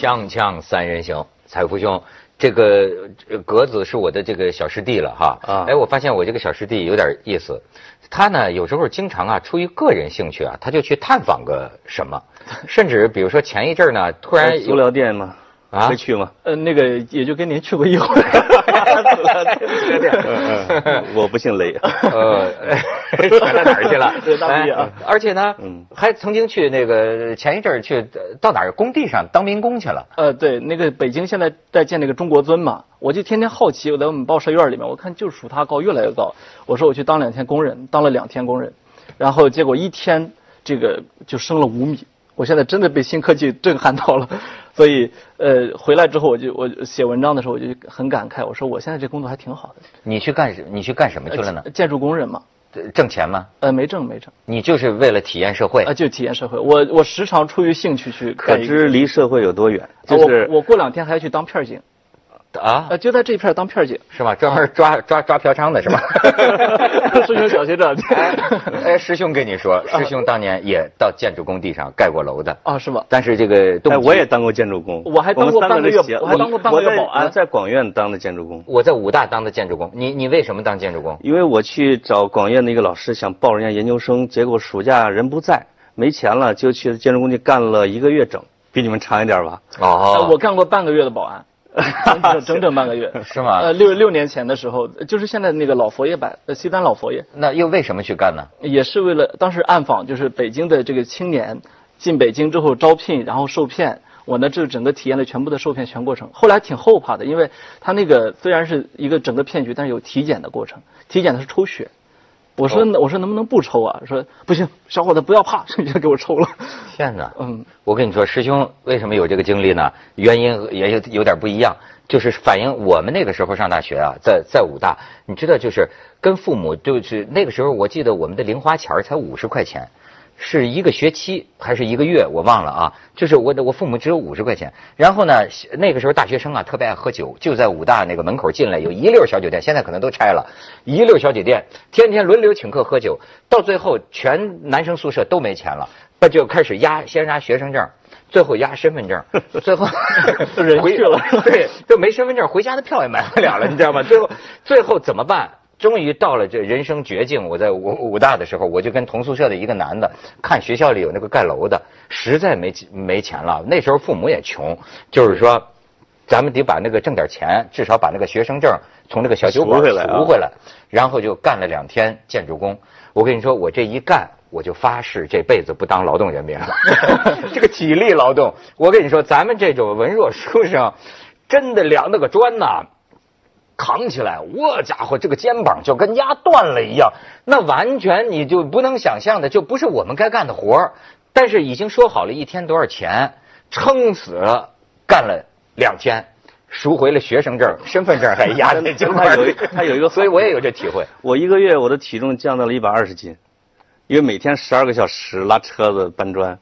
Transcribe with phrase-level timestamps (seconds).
[0.00, 2.02] 锵锵三人行，彩福兄，
[2.38, 2.88] 这个
[3.28, 5.38] 呃格子是我的这个小师弟了哈。
[5.42, 7.60] 啊哎，我发现我这个小师弟有点意思，
[8.08, 12.18] 他呢有时候经常啊出于个人兴趣啊，他就去探访个什么，
[12.66, 15.36] 甚至比如说前一阵儿呢，突然足疗店吗？
[15.70, 16.30] 啊会去吗？
[16.42, 18.06] 呃，那个也就跟您去过一回。
[21.14, 21.72] 我不姓雷。
[21.80, 22.50] 呃，
[23.38, 24.12] 甩到哪儿去了？
[24.24, 30.06] 对大毕业啊哎而且呢，嗯还曾经去那个前一阵儿去呃到哪儿工地上当民工去了。
[30.16, 36.34] 呃，对，那个北京现在在建那个中国尊嘛，我就天天好奇，我在我们报社院里面，我看就数他高，越来越高。
[36.66, 38.72] 我说我去当两天工人，当了两天工人，
[39.18, 40.32] 然后结果一天
[40.64, 42.04] 这个就升了五米。
[42.36, 44.26] 我现在真的被新科技震撼到了，
[44.74, 49.82] 所以呃回来之后我就我写文章的时候我就很感慨，我说我现在这工作还挺好的。
[50.02, 50.64] 你去干什？
[50.70, 51.62] 你去干什么去了呢？
[51.74, 52.42] 建筑工人嘛，
[52.94, 53.46] 挣钱吗？
[53.60, 55.92] 呃没挣没挣，你就是为了体验社会啊、。
[55.92, 56.58] 就体验社会。
[56.58, 59.82] 我我时常出于兴趣去可知离社会有多远？
[59.82, 61.80] 啊就是我我过两天还要去当片儿警，
[62.58, 63.98] 啊，呃，就在这片当片警。
[64.10, 64.34] 是吗？
[64.34, 66.02] 专门抓抓抓嫖娼的是吧？
[67.26, 68.36] 师兄小学长，哎，
[68.84, 73.04] 哎，师兄跟你说，师兄当年也到建筑工地上盖过楼的，啊，是吗？
[73.08, 81.18] 但是这个动哎，我也当过建筑工，我还当过半个月我还当过半个月保安我在广院当的建筑工，我在武大当的建筑工，你你为什么当建筑工？
[81.22, 89.60] 因为我去找广院的一个老师想报人家研究生，结果暑假人不在，没钱了，就去建筑工地干了一个月整，比你们长一点吧？
[89.78, 91.44] 呃哦，我干过半个月的保安，
[92.04, 93.12] 整整整整半个月。
[93.24, 98.42] 是吗呃，六六年前的时候，就是现在那个老佛爷版，呃，西单老佛爷，那又为什么去干呢？
[98.60, 101.60] 也是为了当时暗访，就是北京的这个青年
[101.98, 104.00] 进北京之后招聘，然后受骗。
[104.26, 106.28] 我呢，就整个体验了全部的受骗全过程。
[106.32, 111.90] 后来挺后怕的，因为他那个虽然是一个整个骗局，但是有体检的过程，体检的是抽血。
[112.60, 114.00] 我说、我说能不能不抽啊？
[114.06, 116.48] 说不行，小伙子不要怕， 直接给我抽了。
[116.94, 117.32] 天哪！
[117.38, 119.90] 嗯，我跟你说，师兄为什么有这个经历呢？
[120.16, 121.74] 原因也有有点不一样，
[122.06, 125.88] 就是反映我们那个时候上大学啊，在在武大，你知道，就是
[126.20, 129.88] 跟父母就是那个时候，我记得我们的零花钱儿才五十块钱。
[130.42, 132.92] 是一个学期还是一个月，我忘了啊。
[133.14, 135.34] 就是我的我父母只有五十块钱，然后呢，
[135.78, 140.48] 那个时候大学生啊特别爱喝酒，就在武大那个门口进来有一溜小酒店，现在可能都拆了，
[140.84, 143.20] 一溜小酒店，天天轮流请客喝酒，
[143.50, 145.86] 到最后全男生宿舍都没钱了，
[146.18, 147.86] 那就开始压，先压学生证。
[148.30, 149.24] 最后压身份证，
[149.60, 149.86] 最后
[150.56, 154.04] 回人去了对，就没身份证，回家的票也买不了了，你知道吗？
[154.04, 154.30] 最后
[154.64, 155.50] 最后怎么办？
[155.80, 157.48] 终于到了这人生绝境。
[157.48, 160.08] 我在武武大的时候，我就跟同宿舍的一个男的
[160.42, 161.80] 看学校里有那个盖楼的，
[162.10, 163.64] 实在没没钱了。
[163.66, 164.76] 那时候父母也穷，
[165.10, 165.60] 就是说，
[166.26, 170.52] 咱们得把那个挣点钱，至少把那个学生证从那个小酒馆赎回来啊赎回来。
[170.90, 172.78] 然后就干了两天建筑工。
[173.14, 176.68] 我跟你说，我这一干，我就发誓这辈子不当劳动人民了。
[177.54, 180.92] 这个体力劳动，我跟你说，咱们这种文弱书生，
[181.48, 182.84] 真的量那个砖呐。
[183.80, 187.14] 扛起来，我家伙，这个肩膀就跟压断了一样，
[187.46, 190.92] 那完全你就不能想象的，就不是我们该干的活儿。
[191.32, 193.32] 但是已经说好了一天多少钱，
[193.70, 194.68] 撑死了
[195.06, 195.46] 干了
[195.76, 196.26] 两天，
[196.68, 199.24] 赎回了学生证、身份证，还压在 肩膀。
[199.72, 201.06] 他有一个 所以我也有这体会。
[201.22, 203.34] 我一个月我的体重降到了一百二十斤，
[204.08, 206.58] 因为每天十二个小时拉车子搬砖，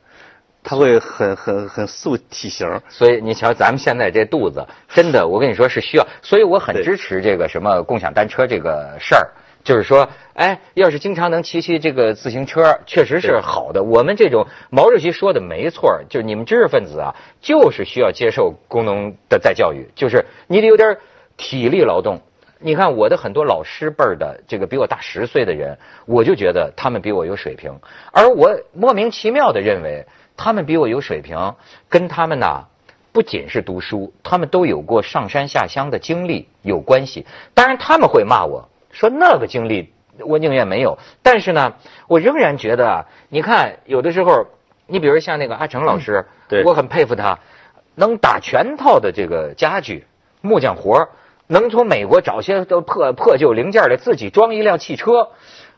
[0.62, 2.68] 他会很很很塑体型。
[2.88, 9.28] 所以你瞧，咱们现在这肚子，真的，我跟你说是需要，所以我很支持这个什么共享单车这个事儿。
[9.64, 13.82] 就是说，哎，要是经常能骑骑这个自行车，确实是好的。
[13.82, 20.96] 我们这种毛主席说的没错，就是你们知识分子啊，就是需要接受工农的再教育，就是你得有点
[21.36, 22.18] 体力劳动。
[22.60, 25.76] 你看我的很多老师辈儿的，这个比我大十岁的人，
[26.06, 27.72] 我就觉得他们比我有水平，
[28.10, 30.06] 而我莫名其妙的认为
[30.38, 31.54] 他们比我有水平，
[31.90, 32.64] 跟他们呐
[33.12, 37.26] 不仅是读书，他们都有过上山下乡的经历有关系。
[37.52, 41.74] 当然他们会骂我说那个经历我宁愿没有，但是呢，
[42.06, 44.46] 我仍然觉得啊，你看有的时候，
[44.86, 47.38] 你比如像那个阿成老师，对我很佩服他，
[47.96, 50.06] 能打全套的这个家具
[50.40, 51.08] 木匠活儿
[51.48, 55.30] 能从美国找些都破破旧零件来自己装一辆汽车，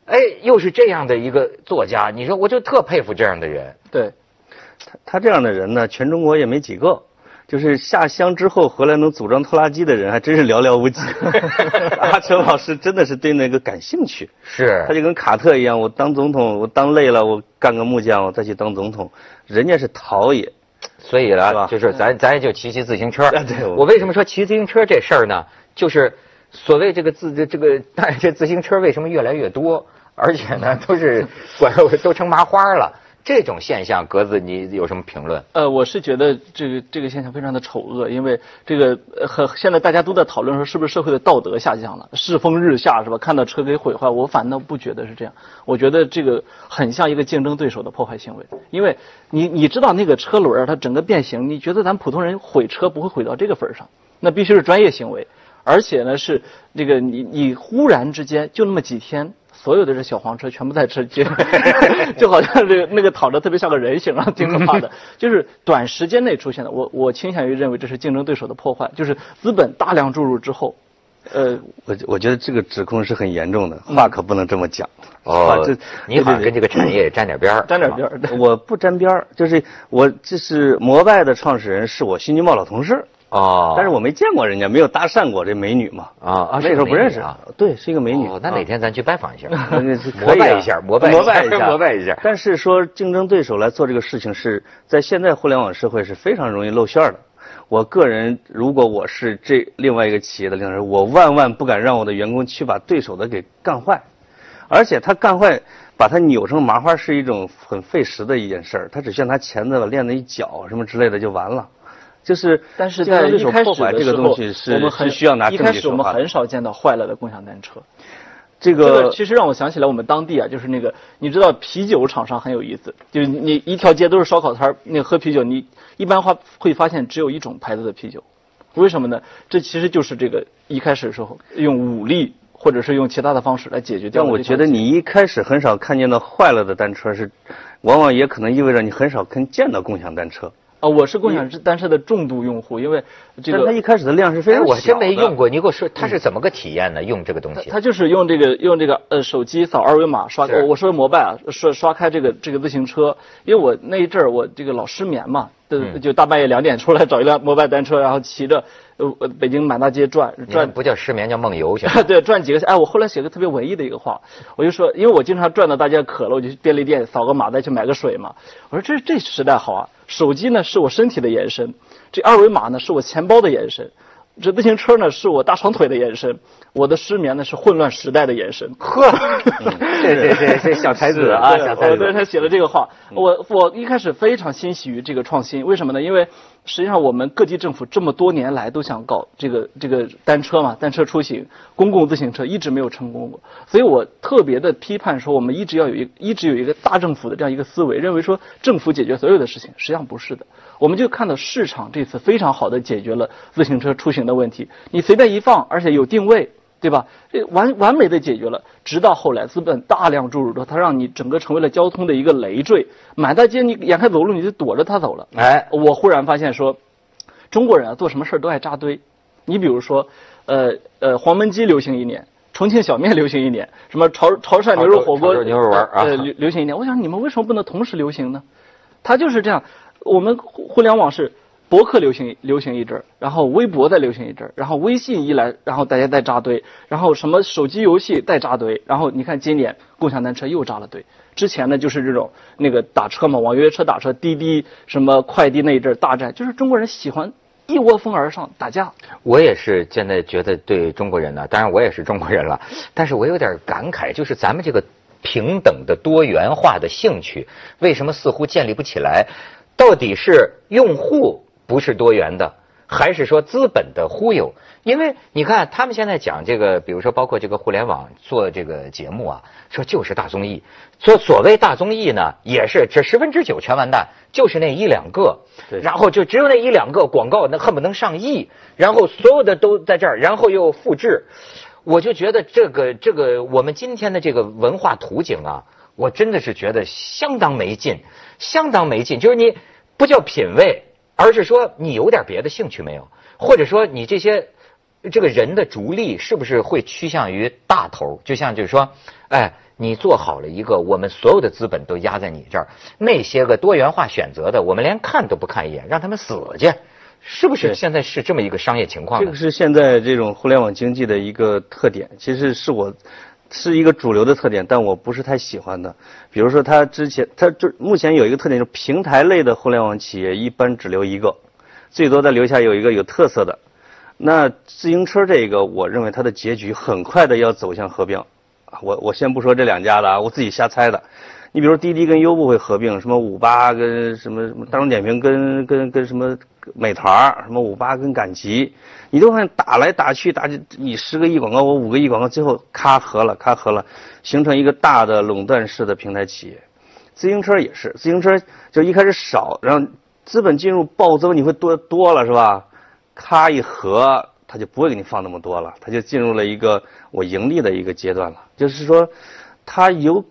[0.04, 3.76] 哎，又是这样的一个作家，你说我就特佩服这样的人。
[3.90, 4.12] 对，
[4.86, 7.02] 他他这样的人呢，全中国也没几个。
[7.48, 11.00] 就是下乡之后回来能组装拖拉机的人，还真是寥寥无几。
[11.98, 19.10] 阿成老师真的是对那个感兴趣，是他就跟卡特一样，我当总统，我当累了，我干个木匠，我再去当总统。
[19.48, 20.52] 人家是陶冶，
[21.00, 23.24] 所以是呢，就是咱咱也就骑骑自行车。
[23.24, 25.44] 啊对我我为什么说骑自行车这事儿呢？
[25.74, 26.16] 就是
[26.52, 29.84] 所谓这个自这这个，但这自行车为什么越来越多，
[30.14, 31.26] 而且呢都是
[31.58, 32.92] 管都成麻花了。
[33.22, 35.42] 这种现象，格子你有什么评论？
[35.52, 43.18] 呃，我是觉得这个这个现象非常的丑恶，因为这个和现在大家都在讨论说是不是社会的道德下降了，世风日下是吧？
[43.18, 45.34] 看到车给毁坏，我反倒不觉得是这样，
[45.64, 48.96] 我觉得这个很像一个竞争对手的破坏行为，因为
[49.30, 53.88] 你你知道那个车轮儿它整个变形，你觉得咱普通人毁车不会毁到这个份儿上，
[54.18, 55.26] 那必须是专业行为，
[55.62, 56.40] 而且呢是
[56.74, 59.34] 这个你你忽然之间就那么几天。
[59.62, 61.22] 所有的这小黄车全部在吃，就
[62.16, 64.90] 就好像这个那个躺着特别像个人形啊，挺可怕的。
[65.18, 70.74] 就是短时间内出现的，我我倾向于认为这是竞争对手的破坏，就是资本大量注入之后，
[71.30, 74.88] 呃，我我觉得这个指控是很严重的，话可不能这么讲。
[75.24, 75.76] 哦，这
[76.06, 78.18] 你好像跟这个产业 沾点边儿，沾点边儿。
[78.38, 83.04] 我不沾边儿，就是我这是摩拜的创始人，是我新京报老同事。
[83.30, 86.08] 哦，但是我没见过人家，没有搭讪过这美女嘛。
[86.20, 87.38] 啊啊，那时候不认识啊。
[87.56, 88.28] 对，是一个美女。
[88.28, 89.48] 哦，那哪天咱去拜访一下，
[90.20, 92.18] 膜拜一下，膜拜膜拜一下，膜拜一下。
[92.22, 97.20] 但是说竞争对手来做这个事情，是在现在互联网社会是非常容易露馅的。
[97.68, 104.02] 我个人，如果我是这另外一个企业的领导人，我万万不敢让我的员工去把对手的给干坏。
[104.68, 105.60] 而且他干坏，
[105.96, 108.88] 把他扭成麻花是一种很费时的一件事儿。
[108.90, 111.68] 他只需要拿钳子把链子一绞什么之类的就完了。
[112.22, 117.80] 就是，但是在一开始这个东西是，我们很需要拿一开始我们很少见到坏了的共享单车。
[118.60, 125.64] 这个其实让我想起来我们当地啊，就是那个你知道啤酒厂商很有意思，就是你一条街都是烧烤摊儿，那喝啤酒，你
[125.96, 128.22] 一般话会发现只有一种牌子的啤酒，
[128.74, 129.22] 为什么呢？
[129.48, 134.22] 这其实就是这个一开始的时候用武力或者是用其他的方式来解决掉。
[134.22, 137.30] 但我觉得你一开始很少看见到坏了的单车，是
[137.80, 140.52] 往往也可能意味着你很少看见到共享单车。
[140.80, 143.04] 啊，我是共享单车的重度用户，因为
[143.42, 144.68] 这个它一开始的量是非常小。
[144.68, 147.04] 我真没用过，你给我说它是怎么个体验呢？
[147.04, 147.68] 用这个东西？
[147.68, 150.46] 它就是用这个用这个呃手机扫二维码刷。
[150.46, 158.64] 我我说摩拜啊，刷刷开这个这个自行车，因为我那一阵儿我这个老失眠嘛，就就大半夜两点出来找一辆摩拜单车，然后骑着
[158.96, 160.68] 呃北京满大街转转。
[160.70, 161.86] 不叫失眠，叫梦游去。
[162.04, 164.20] 对，转几个哎，我后来写个特别文艺的一个话，
[164.56, 168.34] 我就说，因为我经常转到大街渴了，我就去便利店扫个码再去买个水嘛。
[168.70, 169.88] 我说这这时代好啊。
[170.06, 171.72] 手机呢是我身体的延伸，
[172.10, 173.88] 这二维码呢是我钱包的延伸，
[174.40, 176.38] 这自行车呢是我大长腿的延伸，
[176.72, 178.72] 我的失眠呢是混乱时代的延伸。
[178.78, 179.10] 呵，
[180.02, 181.96] 这 这这这小才子啊，小才子。
[181.96, 186.02] 对他写了这个话，我我一开始非常欣喜于这个创新，为什么呢？
[186.02, 186.28] 因为。
[186.66, 193.40] 实际上，我们各级政府这么多年来都想搞这个这个单车嘛，单车出行、公共自行车一直没有成功过。
[193.66, 200.44] 所以我特别的批判说，我们一直要有一一直有一个大政府的这样一个思维，认为说政府解决所有的事情，实际上不是的。
[200.80, 206.50] 我们就看到市场这次非常好的解决了自行车出行的问题，你随便一放，而且有定位。
[206.82, 207.04] 对吧？
[207.30, 212.86] 这完完美的解决了，直到后来资本大量注入它让你整个成为了交通的一个累赘，
[213.16, 215.28] 满大街你眼看走路你就躲着它走了。
[215.36, 216.78] 哎，我忽然发现说，
[217.50, 218.98] 中国人啊做什么事儿都爱扎堆。
[219.44, 220.08] 你比如说，
[220.46, 226.74] 呃呃，黄焖鸡流行一年，重庆小面流行一年，什么潮潮汕牛肉火锅牛肉丸啊，流流行一年。
[226.74, 228.42] 我想你们为什么不能同时流行呢？
[229.02, 229.64] 它就是这样，
[230.00, 231.32] 我们互联网是。
[231.70, 241.04] 博客流行流行一阵儿，然后微博再流行一阵儿，然后微信一来，然后大家再扎堆，然后什么手机游戏再扎堆，然后你看今年共享单车又扎了堆。
[241.36, 247.32] 之前呢就是这种那个打车嘛，网约车打车，滴滴什么快递那一阵大战，就是中国人喜欢
[247.68, 248.92] 一窝蜂而上打架。
[249.22, 252.60] 我也是现在觉得对中国人呢，当然我也是中国人了，
[252.94, 254.82] 但是我有点感慨，就是咱们这个
[255.22, 257.46] 平等的多元化的兴趣，
[257.78, 259.26] 为什么似乎建立不起来？
[259.76, 261.44] 到底是用户？
[261.66, 262.54] 不是多元的，
[262.88, 264.52] 还是说资本的忽悠？
[264.82, 270.64] 因为你看，他们现在讲这个，比如说包括这个互联网做这个节目啊，说就是大综艺。
[270.98, 275.38] 说所谓大综艺呢，也是这十分之九全完蛋，就是那一两个，
[275.82, 281.26] 然后就只有那一两个广告，那恨不能上亿，然后所有的都在这儿，然后又复制。
[281.84, 285.64] 我就觉得这个这个我们今天的这个文化图景啊，
[285.96, 288.00] 我真的是觉得相当没劲，
[288.38, 289.20] 相当没劲。
[289.20, 289.56] 就是你
[289.96, 290.84] 不叫品味。
[291.22, 293.06] 而是说你有点别的兴趣没有，
[293.38, 294.48] 或者说你这些
[295.12, 298.22] 这个人的逐利是不是会趋向于大头？
[298.24, 298.88] 就像就是说，
[299.28, 306.72] 哎，你做好了一个，我们所有的资本都压在你这儿，那些个多元化选择的，我们连看都不看一眼，让他们死去，
[307.20, 307.74] 是不是？
[307.74, 309.20] 现在是这么一个商业情况。
[309.20, 312.92] 这个是现在这种互联网经济的一个特点，其实是我。
[313.52, 315.92] 是一个主流的特点，但我不是太喜欢的。
[316.30, 321.34] 比如说，它之前，它就目前有一个特点，就是平台类的互联网企业一般只留一个，
[321.90, 323.58] 最多再留下有一个有特色的。
[324.16, 328.24] 那自行车这个，我认为它的结局很快的要走向合标，
[328.82, 331.02] 我我先不说这两家的啊，我自己瞎猜的。
[331.52, 336.38] 你比如滴滴跟优步会合并，什么五八跟什么什么大众点评跟跟跟什么
[336.74, 338.72] 美团儿，什么五八跟赶集，
[339.10, 340.48] 你都看打来打去打，
[340.78, 343.84] 你十个亿广告，我五个亿广告，最后咔合了，咔合了，
[344.22, 346.62] 形成一个大的垄断式的平台企业。
[347.14, 349.88] 自行车也是，自行车就一开始少，然后
[350.24, 352.64] 资本进入暴增，你会多多了是吧？
[353.16, 358.38] 咔一合，他就不会给你放那么多了，他就进入了一个我盈利的一个阶段了。
[358.56, 359.08] 就是说，
[359.64, 360.24] 它有。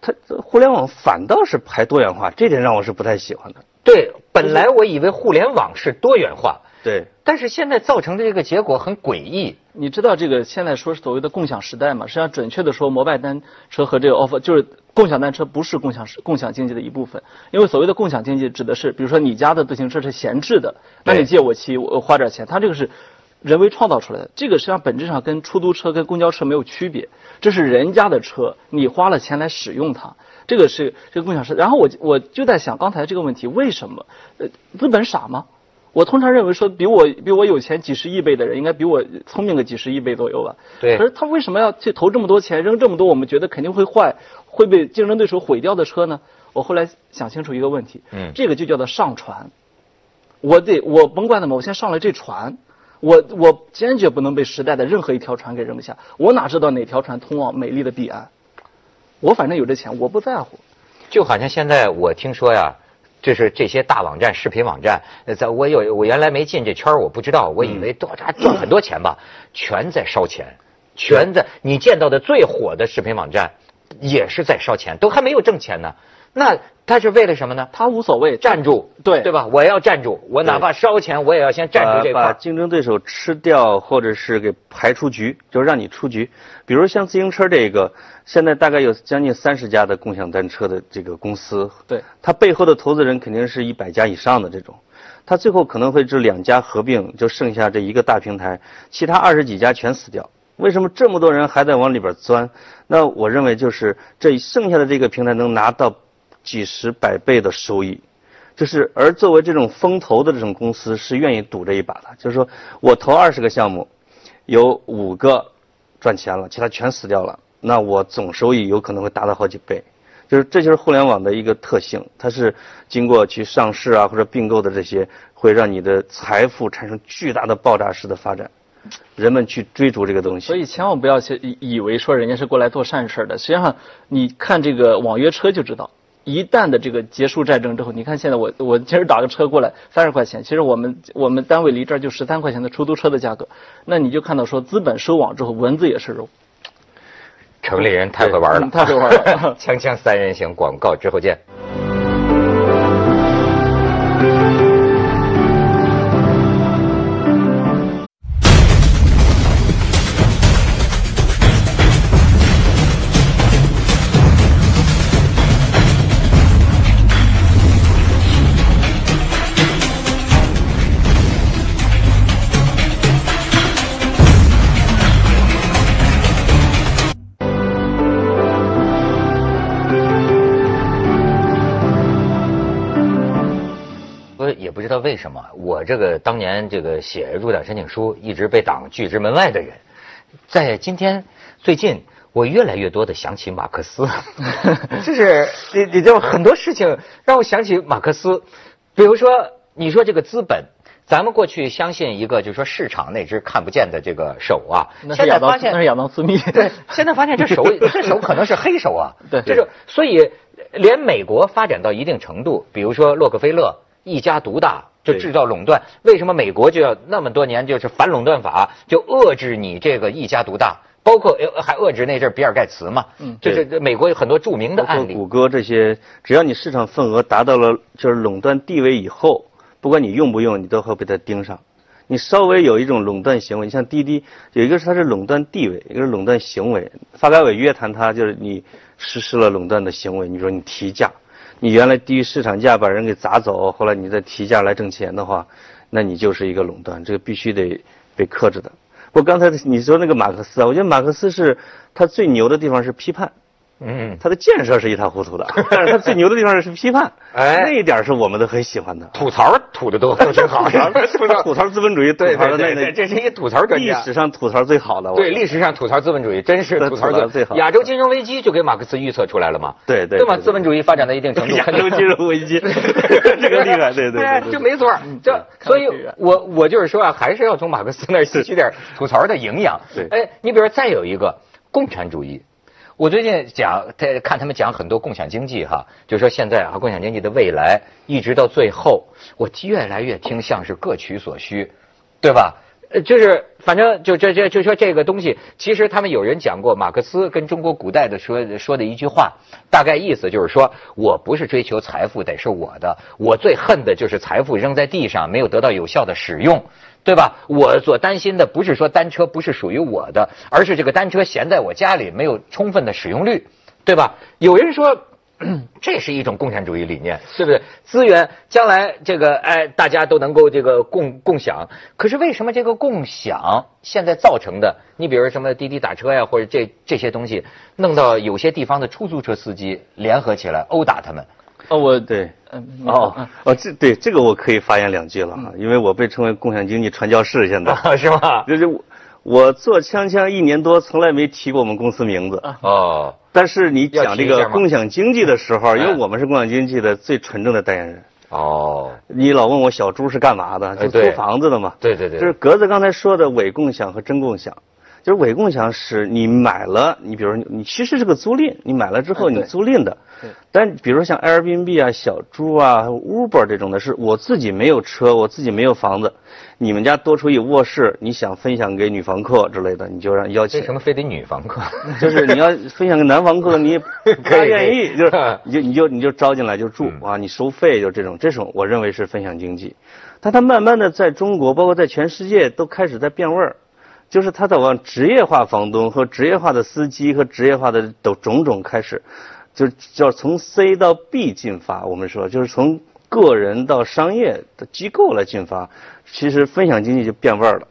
[0.00, 3.60] 它互联网反倒是排多元化，这点让我是不太喜欢的。
[3.84, 9.56] 对，本来我以为互联网是多元化，对，但是现在造成的这个结果很诡异。
[9.72, 12.06] 你知道这个现在说所谓的共享时代嘛？
[12.06, 17.22] 实际上准确的说，摩拜单车和这个 offer 就是共享单车不是共享共享经济的一部分。
[17.50, 22.90] 因为所谓的共享经济指的是，比如说你家的自行车是闲置的，那你借我骑，我花点钱，它这个是。
[23.40, 27.08] 人为创造出来的，这个实际上本质上跟出租车、跟公交车没有区别，
[27.40, 30.16] 这是人家的车，你花了钱来使用它，
[30.46, 31.54] 这个是这个共享车。
[31.54, 34.06] 然后我我就在想刚才这个问题，为什么？
[34.38, 35.46] 呃，资本傻吗？
[35.92, 40.56] 我通常认为说，比我比我有钱几十亿倍的人，应该比我聪明个几十亿倍左右吧。
[40.80, 40.98] 对。
[40.98, 44.16] 可是他为什么要去投这么多钱，扔这么多我们觉得肯定会坏、
[44.46, 46.20] 会被竞争对手毁掉的车呢？
[46.52, 49.50] 我后来想清楚一个问题，嗯，这个就叫做上船。
[50.40, 52.58] 我得我甭管怎么，我先上了这船。
[53.00, 55.96] 我我坚决不能被时代的任何一条船给扔下。
[56.16, 58.28] 我哪知道哪条船通往美丽的彼岸？
[59.20, 60.58] 我反正有这钱，我不在乎。
[61.10, 62.74] 就好像现在我听说呀，
[63.22, 65.02] 就是这些大网站、视频网站，
[65.36, 69.18] 在我有我原来没进这圈我不知道，我以为都赚赚很多钱吧，
[69.54, 70.46] 全在烧钱，
[70.94, 73.50] 全在你见到的最火的视频网站
[74.00, 75.94] 也是在烧钱，都还没有挣钱呢。
[76.32, 77.68] 那他是为了什么呢？
[77.72, 79.46] 他无所谓，站住，对对吧？
[79.46, 82.22] 我要站住，我哪怕烧钱，我也要先站住这块。
[82.22, 86.30] 把竞争对手吃掉，或者是给排出局，就让你出局。
[86.64, 87.92] 比如像自行车这个，
[88.24, 94.74] 现在大概有将近三十家的共享单车的这个公司，对，它背后的投资人肯定是一百家以上的这种，
[95.26, 98.58] 它最后可能会这两家合并，就剩下这一个大平台，
[98.90, 100.30] 其他二十几家全死掉。
[100.56, 102.48] 为什么这么多人还在往里边钻？
[102.86, 105.94] 那我认为就是这剩下的这个平台能拿到。
[106.42, 108.00] 几十百倍的收益，
[108.56, 112.08] 就是而作为这种风投的这种公司是愿意赌这一把的。
[112.18, 112.48] 就是说
[112.80, 113.86] 我投二十个项目，
[114.46, 115.44] 有五个
[116.00, 119.82] 赚钱了，其他全死掉了，那我总收益有可能会达到好几倍。
[120.28, 122.54] 就是这就是互联网的一个特性，它是
[122.86, 128.50] 经过去上市啊或者并购的这些，会让你的财富产生巨大的爆炸式的发展，
[129.16, 130.46] 人们去追逐这个东西。
[130.46, 133.74] 所以千万不要去以以为说人家是过来做善事的，实际上
[134.08, 135.88] 你看这个网约车就知道。
[136.28, 143.48] 一旦的这个结束战争之后，你看现在我我今儿打个车过来三十块钱，其实我们我们单位离这儿就十三块钱的出租车的价格，
[143.86, 146.28] 那你就看到说资本收网之后，蚊子也是肉。
[147.62, 149.56] 城里人太会玩了，太会玩了。
[149.58, 151.38] 锵锵三人行，广告之后见。
[185.78, 189.74] 我这个当年这个写入党申请书一直被党拒之门外的人，
[190.48, 191.24] 在今天
[191.58, 194.08] 最近我越来越多的想起马克思，
[195.06, 198.42] 就是你你知道很多事情让我想起马克思，
[198.96, 199.30] 比如说
[199.74, 200.64] 你说这个资本，
[201.06, 210.28] 咱们过去相信一个就是说市场那只看不见的这个手啊，现在发现那是亚当斯密，对，现在发现这手 这手可能是黑手啊，对，就是所以
[210.72, 213.78] 连美国发展到一定程度，比如说洛克菲勒。
[214.04, 225.14] 一家独大就制造垄断，为什么美国就要那么多年就是反垄断法，就遏制你这个一家独大，包括还遏制那阵比尔盖茨嘛，嗯，就是美国有很多著名的案例。
[225.14, 229.46] 谷歌这些，只要你市场份额达到了就是垄断地位以后，
[229.80, 231.58] 不管你用不用，你都会被它盯上。
[232.10, 234.24] 你稍微有一种垄断行为，你像滴滴，
[234.54, 236.90] 有一个是它是垄断地位，一个是垄断行为。
[237.12, 238.64] 发改委约谈它，就是你
[238.96, 241.10] 实施了垄断的行为，你说你提价。
[241.60, 245.46] 你原来低于市场价把人给砸走，后来你再提价来挣钱的话，
[245.90, 247.80] 那你就是一个垄断，这个必须得
[248.14, 248.70] 被克制的。
[249.10, 251.56] 不过刚才你说那个马克思啊，我觉得马克思是
[251.94, 253.32] 他最牛的地方是批判，
[253.80, 259.06] 嗯，它的建设是一塌糊涂的， 但是它最牛的地方是批判，哎那一点是我们都很喜欢的。
[259.12, 260.68] 吐槽吐的都都挺好，
[261.16, 264.04] 吐槽吐槽资本主义，吐对对对对，这是一吐槽专家历。
[264.04, 265.12] 史上吐槽最好的。
[265.14, 269.74] 对历史上吐槽资本主义，真是吐槽的最好亚洲金融危机就给马克思预测出来了嘛？
[269.86, 270.06] 对吗？
[270.10, 272.58] 对对吧资本主义发展到一定程度，亚洲金融危机，
[273.40, 274.98] 这个厉害，对对哎对，对就没错儿。
[275.22, 279.80] 这所以我我就是说啊，还是要从马克思那儿吸取点吐槽的营养。
[279.94, 281.36] 对哎，你比如说再有一个
[281.70, 282.42] 共产主义。
[282.98, 289.04] 我最近讲，在看他们讲很多共享经济哈，就说现在啊，共享经济的未来，一直到最后，
[289.36, 291.70] 我越来越听像是各取所需，
[292.20, 292.56] 对吧？
[292.90, 299.34] 呃，就是反正就这这就说这个东西，其实他们有人讲过马克思跟中国古代的说说的一句话，
[299.70, 306.64] 大概意思就是说我不是追求财富得是我的，我最恨的就是财富扔在地上没有得到有效的使用。
[307.08, 307.38] 对吧？
[307.48, 313.46] 我所担心的不是说单车不是属于我的，而是这个单车闲在我家里没有充分的使用率，
[313.86, 314.16] 对吧？
[314.36, 315.04] 有人说。
[315.80, 317.62] 这是一种共产主义理念，对不对？
[317.84, 321.68] 资源将来这个哎，大家都能够这个共共享。
[321.96, 324.78] 可是为什么这个共享现在造成的？
[324.96, 327.44] 你比如什么滴滴打车呀，或者这这些东西，
[327.76, 331.24] 弄到有些地方的出租车司机联合起来殴打他们。
[331.68, 332.30] 哦，我对。
[332.50, 338.42] 嗯哦哦，这对这个我可以发言两句了啊，因为我被称为共享经济传教士，现在是吗？
[338.48, 338.82] 就是我
[339.22, 342.42] 我做锵锵一年多，从来没提过我们公司名字。
[342.62, 348.02] 哦，但是你讲这个共享经济的时候，因为哎我们是共享经济的最纯正的代言人。
[348.30, 350.74] 哦，你老问我小猪是干嘛的？
[350.76, 351.74] 就租房子的嘛。
[351.78, 352.18] 对对对。
[352.18, 354.56] 就是格子刚才说的伪共享和真共享。
[355.08, 359.96] 就是伪共享是你买了，你比如说你其实是个租赁，你买了之后你租赁的。
[360.20, 360.28] 对。
[360.52, 366.12] 但比如说像 Airbnb 啊、小猪啊、Uber 这种的，是我自己没有车，我自己没有房子，
[366.58, 370.60] 你们家多出一卧室，你想分享给女房客之类的，你就让邀请。
[370.60, 371.62] 为什么非得女房客？
[371.98, 379.74] 就是你要分享给男房客，你也 不大愿意， 就是你就你就你就招进来就住啊，你收费就这种，这种我认为是分享经济。
[380.20, 383.56] 但它慢慢的在中国，包括在全世界都开始在变味儿。
[384.10, 389.02] 就是他在往职业化房东和职业化的司机和职业化的都种种开始，
[389.54, 391.84] 就叫从 C 到 B 进发。
[391.84, 395.68] 我们说就是从个人到商业的机构来进发，
[396.10, 397.68] 其实分享经济就变味儿了。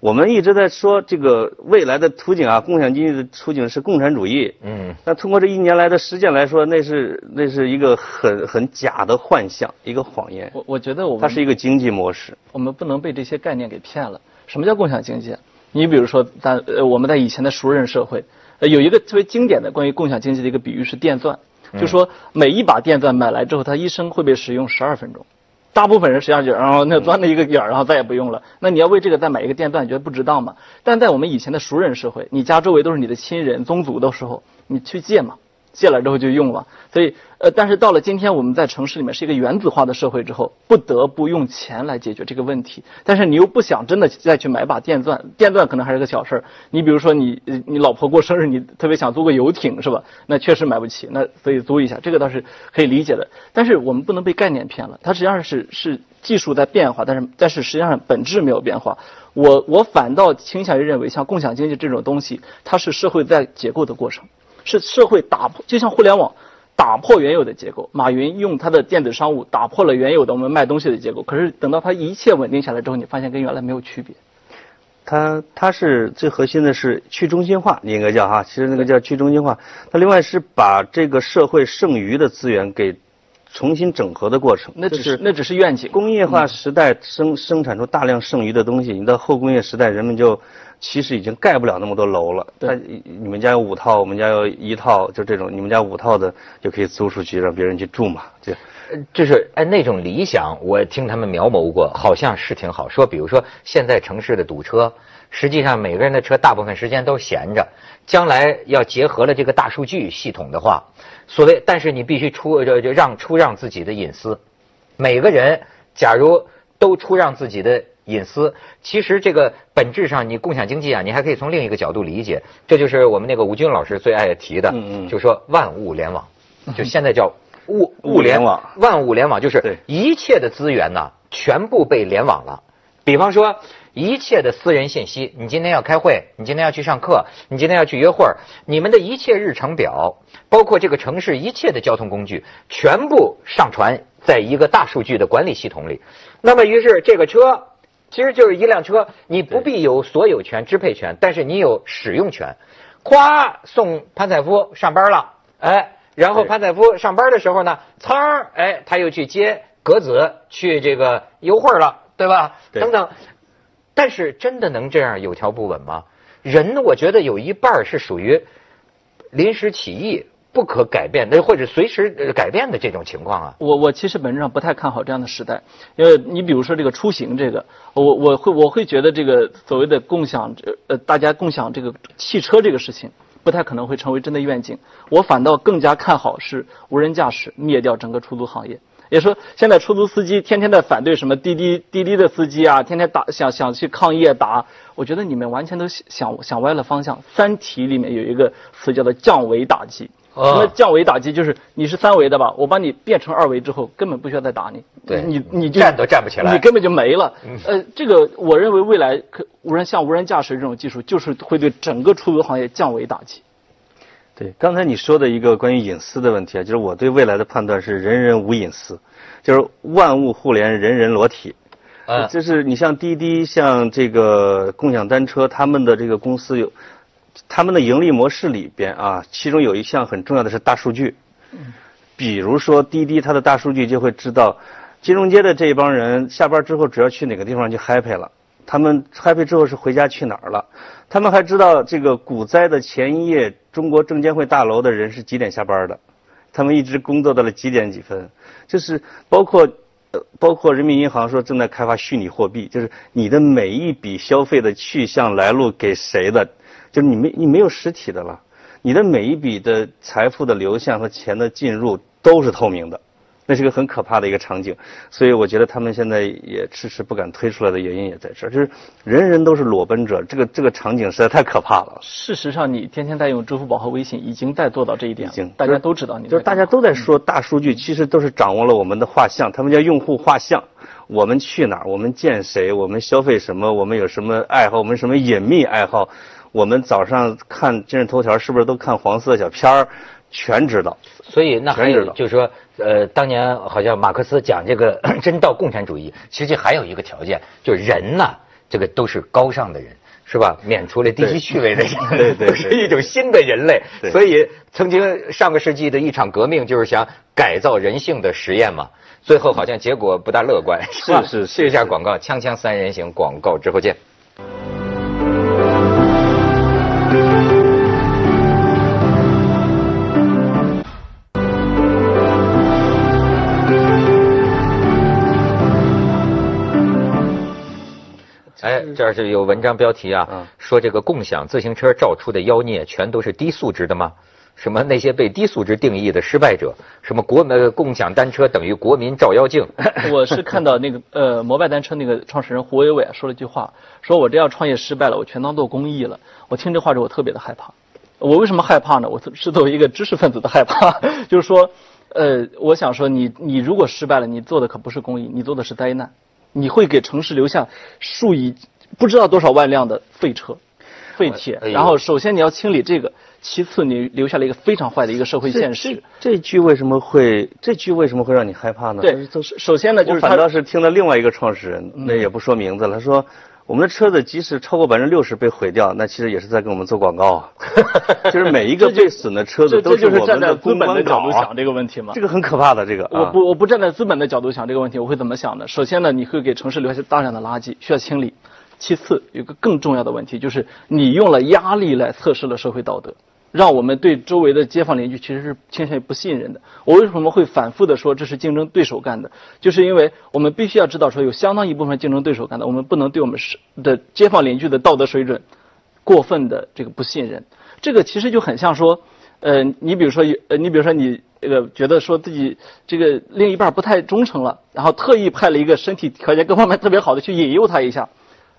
[0.00, 4.54] 我们一直在说这个未来的图景啊，共享经济的图景是共产主义。
[4.62, 4.94] 嗯。
[5.04, 10.50] 那通过这一年来的实践来说，那是那是一个很很假的幻象，一个谎言。
[10.54, 12.38] 我我觉得我们它是一个经济模式。
[12.52, 14.18] 我们不能被这些概念给骗了。
[14.46, 15.36] 什么叫共享经济？
[15.72, 18.24] 你比如说，在呃我们在以前的熟人社会，
[18.58, 21.38] 呃有一个特别经典的关于共享经济的一个比喻是电钻，
[21.78, 25.24] 就说每一把电钻买来之后，它一生会被使用十二分钟。
[25.72, 28.42] 大部分人实际上就然后那钻了一个眼儿，然后再也不用了。
[28.58, 30.56] 那你要为这个再买一个电钻，你觉得不值当吗？
[30.82, 35.36] 但在我们以前的熟人社会，你家周围都是你的亲人宗族的时候，你去借嘛，
[35.72, 36.66] 借了之后就用了。
[36.92, 42.84] 所以呃，但是到了今天我们在城市里面是一个原子化的社会之后，不得不用钱来解决这个问题。
[43.04, 46.44] 但是你又不想真的再去买把电钻，电钻可能还是个小事儿。
[46.70, 50.02] 你比如说你你老婆过生日，你特别想租个游艇是吧？
[50.26, 53.26] 那确实买不起，那所以租一下，这个倒是可以理解的。
[53.52, 58.98] 但是我们不能被概念骗了，它实际上是是技术在变化，但是但是实际上本质没有变化。
[59.32, 64.24] 我我反倒倾向于认为，像共享经济这种东西，它是社会在结构的过程，
[64.64, 66.32] 是社会打破，就像互联网。
[66.76, 71.22] 打破原有的结构，马云用他的电子商务打破了原有的我们卖东西的结构。
[71.22, 74.16] 可是等到他一切稳定下来之后，你发现跟原来没有区别。
[75.04, 79.58] 它它是最核心的是去中心化，你应该叫哈，其实那个叫去中心化。
[79.90, 82.96] 它另外是把这个社会剩余的资源给
[83.52, 84.72] 重新整合的过程。
[84.74, 85.92] 那只是那只是愿景。
[85.92, 90.40] 工业化时代生生产出大量剩余的东西，你到后工业时代，人们就
[90.80, 92.46] 其实已经盖不了那么多楼了。
[92.58, 98.52] 对，你们家有五套，我们家有一套，就这种，你们家五套的就可以租出去让别人去住嘛，就。
[99.14, 102.88] 就是哎，那种理想，我听他们描摹过，好像是挺好。
[102.88, 104.92] 说，比如说现在城市的堵车，
[105.30, 107.68] 实际上每个人的车大部分时间都闲着。
[108.04, 110.82] 将来要结合了这个大数据系统的话，
[111.28, 114.40] 所谓，但是你必须出就就让出让自己的隐私。
[114.96, 115.60] 每个人
[115.94, 116.44] 假如
[116.76, 122.42] 都出让自己的隐私，其实这个本质上，你共享经济啊，你还可以从另一个角度理解。
[122.66, 126.26] 这就是我们那个吴军老师最爱提的，嗯嗯，就说 万物联网，
[126.76, 127.32] 就现在叫。
[127.66, 132.64] 物物联网，万物联网就是一切的资源呢，全部被联网了。
[133.04, 133.60] 比方说，
[133.94, 138.26] 一切的私人信息，你今天要开会，你今天要去上课，你今天要去约会，
[138.66, 140.16] 你们的一切日程表，
[140.48, 146.00] 包括这个城市一切的交通工具，全部上传在一个大数据的管理系统里。
[146.40, 147.68] 那么，于是这个车
[148.10, 152.56] 其实就是一辆车，你不必有所有权、支配权，但是你有使用权。
[153.02, 155.34] 夸送潘采夫上班了。
[155.58, 162.56] 哎，然后潘采夫上班的时候呢，噌，哎，他又去接格子去这个油会了，对吧？
[162.72, 163.08] 对等等。
[163.94, 166.04] 但是真的能这样有条不紊吗？
[166.42, 168.46] 人，我觉得有一半是属于
[169.30, 173.54] 临时起意、不可改变的，或者随时改变的这种情况啊。
[173.58, 175.62] 我我其实本质上不太看好这样的时代，
[175.96, 180.54] 因为你比如说这个出行这个，我我会我会觉得这个所谓的共享
[180.88, 183.10] 呃大家共享这个汽车这个事情，
[183.44, 184.78] 不太可能会成为真的愿景。
[185.08, 188.80] 我反倒更加看好是无人驾驶灭掉整个出租行业。
[189.08, 197.16] 也说现在出租司机天天在反对什么滴滴滴滴的司机啊，天天打想想去抗议打，我觉得你们完全都想想歪了方向。
[197.34, 200.10] 《三体》里面有一个词叫做降维打击。
[200.34, 201.32] 哦什么降维打击？
[201.32, 204.82] 就是你是三维的吧，我把你变成二维之后，根本不需要再打你。
[205.06, 207.32] 对你你就站都站不起来嗯你根本就没了。
[207.66, 213.42] 呃，这个我认为未来可无人像无人驾驶这种技术，就是会对整个出租行业降维打击。
[214.36, 218.98] 对，刚才你说的一个关于隐私的问题啊，就是我对未来的判断是人人无隐私，
[219.42, 221.54] 就是万物互联，人人裸体。
[222.06, 226.72] 嗯就是你像滴滴，像这个共享单车，他们的这个公司有，
[227.48, 231.14] 他们的盈利模式里边啊，其中有一项很重要的是大数据。
[232.16, 234.58] 比如说滴滴，它的大数据就会知道，
[235.02, 238.30] 金融街的这一帮人下班之后主要去哪个地方去 happy 了，
[238.66, 240.64] 他们 happy 之后是回家去哪儿了，
[241.08, 245.98] 他们还知道这个股灾的前一夜，中国证监会大楼的人是几点下班的，
[246.52, 248.30] 他们一直工作到了几点几分，
[248.66, 249.68] 就是包括。
[250.12, 256.48] 呃，包括人民银行说正在开发虚拟货币，就是你的每一笔消费的去向来路给谁的，
[256.92, 258.40] 就是你没你没有实体的了，
[258.82, 263.00] 你的每一笔的财富的流向和钱的进入都是透明的，
[263.46, 264.76] 那是个很可怕的一个场景。
[265.10, 268.68] 所以我觉得他们现在也迟迟不敢推出来的原因也在这儿，就是
[269.04, 271.98] 人人都是裸奔者，这个这个场景实在太可怕了。
[272.00, 275.32] 事实上，你天天在用支付宝和微信，已经在做到这一点了。
[275.32, 280.62] 已经大家都知道你就是大家都在说大数据，其实都是掌握了我们的画像，他们叫用户画像。
[281.06, 286.08] 我们去哪儿，我们见谁，我们消费什么，我们有什么爱好，我们什么隐秘爱好，
[286.52, 289.88] 我们早上看今日头条是不是都看黄色小片儿，
[290.30, 290.96] 全知道。
[291.22, 298.34] 所以那还有就是说，呃，当年好像马克思讲这个 真到共产主义，其实还有一个条件，就是人呐，
[298.68, 299.96] 这个都是高尚的人。
[300.32, 300.56] 是吧？
[300.64, 303.82] 免除了低级趣味的人，对对对 是一种新的人类。
[304.00, 308.90] 对所以，曾经上个世纪的一场革命，就是想改造人性的实验嘛。
[309.22, 311.20] 最后好像结果不大乐观，是吧？
[311.26, 313.96] 是是谢一下广告，锵锵三人行，广告之后见。
[329.10, 334.12] 儿是有文章标题啊，嗯说这个共享自行车造出的妖孽全都是低素质的吗？
[334.56, 336.74] 什么那些被低素质定义的失败者？
[337.02, 339.66] 什么国呃共享单车等于国民照妖镜？
[340.12, 346.20] 我是看到那个呃摩拜单车那个创始人胡伟伟啊说了一句话，说我这要创业失败了，我全当做公益了。
[346.48, 347.72] 我听这话之后我特别的害怕。
[348.18, 349.08] 我为什么害怕呢？
[349.08, 351.70] 我是作为一个知识分子的害怕， 就是说，
[352.10, 356.12] 呃，我想说你你如果失败了，你做的可不是公益，你做的是灾难，
[356.52, 357.66] 你会给城市留下
[357.98, 358.54] 数以
[359.00, 360.56] 不知道多少万辆的废车、
[361.16, 361.70] 废铁哎。
[361.70, 366.02] 然后首先你要清理这个，其次你留下了一个非常坏的一个社会现实。
[366.20, 369.00] 这这句为什么会这句为什么会让你害怕呢？
[369.00, 373.24] 对，首首先呢，就是反倒是听了另外一个创始人，那也不说名字了，他说
[373.64, 377.50] 我们的车子即使超过百分之六十被毁掉，那其实也是在给我们做广告啊。
[378.30, 381.56] 就是每一个被损的车子这就是站在资本的角度想。
[381.56, 382.12] 这个问题嘛。
[382.14, 385.66] 这个很可怕的，这个啊我不我不站在资本的角度想这个问题，我会怎么想呢？
[385.68, 388.34] 首先呢，你会给城市留下大量的垃圾，需要清理。
[388.80, 393.14] 其次，有个更重要的问题，就是你用了压力来测试了社会道德，
[393.52, 396.60] 让我们对周围的街坊邻居其实是倾向于不信任的。
[396.84, 399.30] 我为什么会反复的说这是竞争对手干的？
[399.60, 405.42] 就是因为我们必须要知道说有相当一部分竞争对手干的，我们不能对我们是的街坊邻居的道德水准
[406.02, 407.44] 过分的这个不信任。
[407.80, 409.02] 这个其实就很像说，
[409.40, 418.10] 呃，你比如说，呃，你比如说你这个觉得说自己这个另一半不太忠诚了，然后特意派了一个身体条件各方面特别好的去引诱他一下，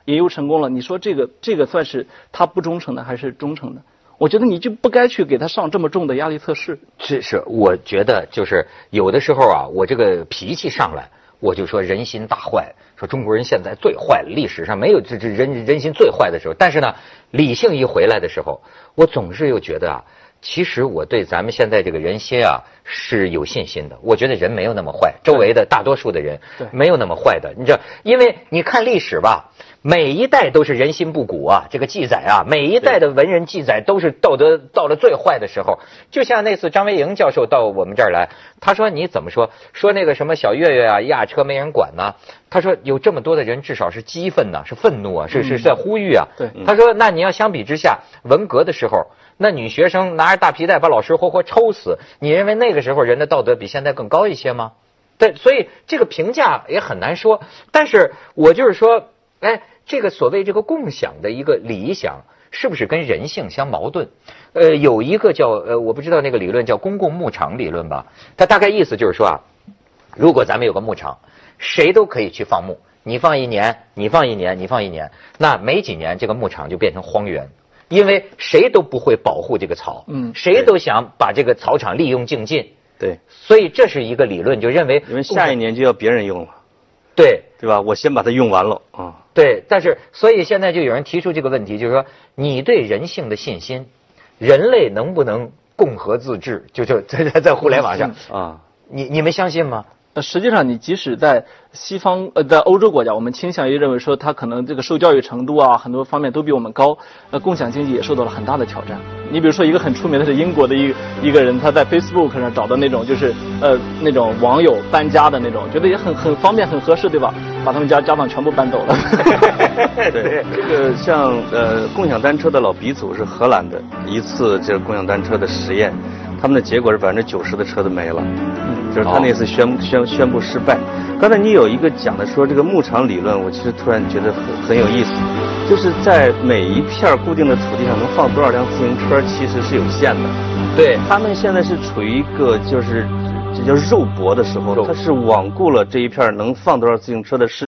[0.05, 0.69] 引诱成功了。
[0.69, 3.81] 你说这个这个算是他不忠诚的还是忠诚的？
[4.17, 6.77] 我觉得你就不该去给他上这么重的压力测试。
[6.99, 11.09] 这是我觉得就是有的时候啊，我这个脾气上来，
[11.39, 16.53] 我就说人心大坏，说中国人现在最坏，历史上没有这这人人心最坏的时候。
[16.53, 16.93] 但是呢，
[17.31, 18.61] 理性一回来的时候，
[18.93, 20.03] 我总是又觉得啊，
[20.39, 23.97] 其实我对咱们现在这个人心啊是有信心的。
[24.03, 26.39] 我觉得人没有那么坏，周围的大多数的人
[26.71, 27.55] 没有那么坏的。
[27.57, 29.49] 你知道，因为你看历史吧，
[29.83, 35.79] 每一代都是人心不古啊，这个记载啊，每一代的文人记载都是道德到了最坏的时候。
[36.11, 39.49] 就像那次张维迎教授到我们这儿来，他说你怎么说？
[39.73, 42.13] 说那个什么小岳岳啊，压车没人管呢？
[42.51, 46.27] 他说有这么多的人，至少是激愤呐，是愤怒啊，是是在呼吁啊。
[46.37, 54.73] 对他说那你要相比之下，文革的时候，那女学生拿着大皮带把老师活活抽死，你认为那个时候人的道德比现在更高一些吗？
[55.17, 57.41] 对，所以这个评价也很难说。
[57.71, 59.10] 但是我就是说，
[59.41, 64.09] 哎，这个所谓这个共享的一个理想，是不是跟人性相矛盾？
[64.53, 68.05] 呃，有一个叫呃，我不知道那个理论叫公共牧场理论吧？
[68.37, 69.41] 它大概意思就是说啊，
[70.15, 71.19] 如果咱们有个牧场，
[71.57, 77.49] 谁都可以去放牧，你放一年，你放一年，你放一年，那没几年这个牧场就变成荒原。
[77.89, 86.47] 因为谁都不会保护这个草，嗯谁都想把这个草场利用尽尽，对，所以这是一个理论，就认为因为下一年就要别人用了，
[87.15, 87.81] 对对吧？
[87.81, 89.17] 我先把它用完了啊。
[89.33, 93.87] 对，但是所以现在就有人提出这个问题，就是说你对人性的信心，
[94.39, 96.65] 人类能不能共和自治？
[96.73, 99.85] 就就在在在互联网上，啊，你你们相信吗？
[100.13, 106.97] 呃，实际上，你即使在西方，呃，在欧洲国家，我们倾向于认为说，它可能这个受教育程度啊，很多方面都比我们高。
[107.29, 108.99] 呃，共享经济也受到了很大的挑战。
[109.31, 117.33] 你比如说，一个很出名的是英国的一一个人，他在 Facebook 上找到那种就是呃那种网友搬家的那种，觉得也很很方便很合适，对吧？
[117.63, 118.97] 把他们家家当全部搬走了。
[120.11, 125.93] 对，这个像呃共享单车的老鼻祖是荷兰的一次这个共享单车的实验，
[126.41, 128.23] 他们的结果是百分之九十的车都没了，
[128.95, 130.75] 就是他那次宣宣宣布失败。
[131.19, 135.11] 刚才你有一个讲的说这个牧场理论，我其实突然觉得很很有意思，
[135.69, 140.29] 就是在每一片固定的土地上能放多少辆自行车其实是有限的。
[140.75, 143.05] 对，他们现在是处于一个就是
[143.53, 147.67] 这叫肉搏的时候，他是罔顾了这一片能放多少自行车的市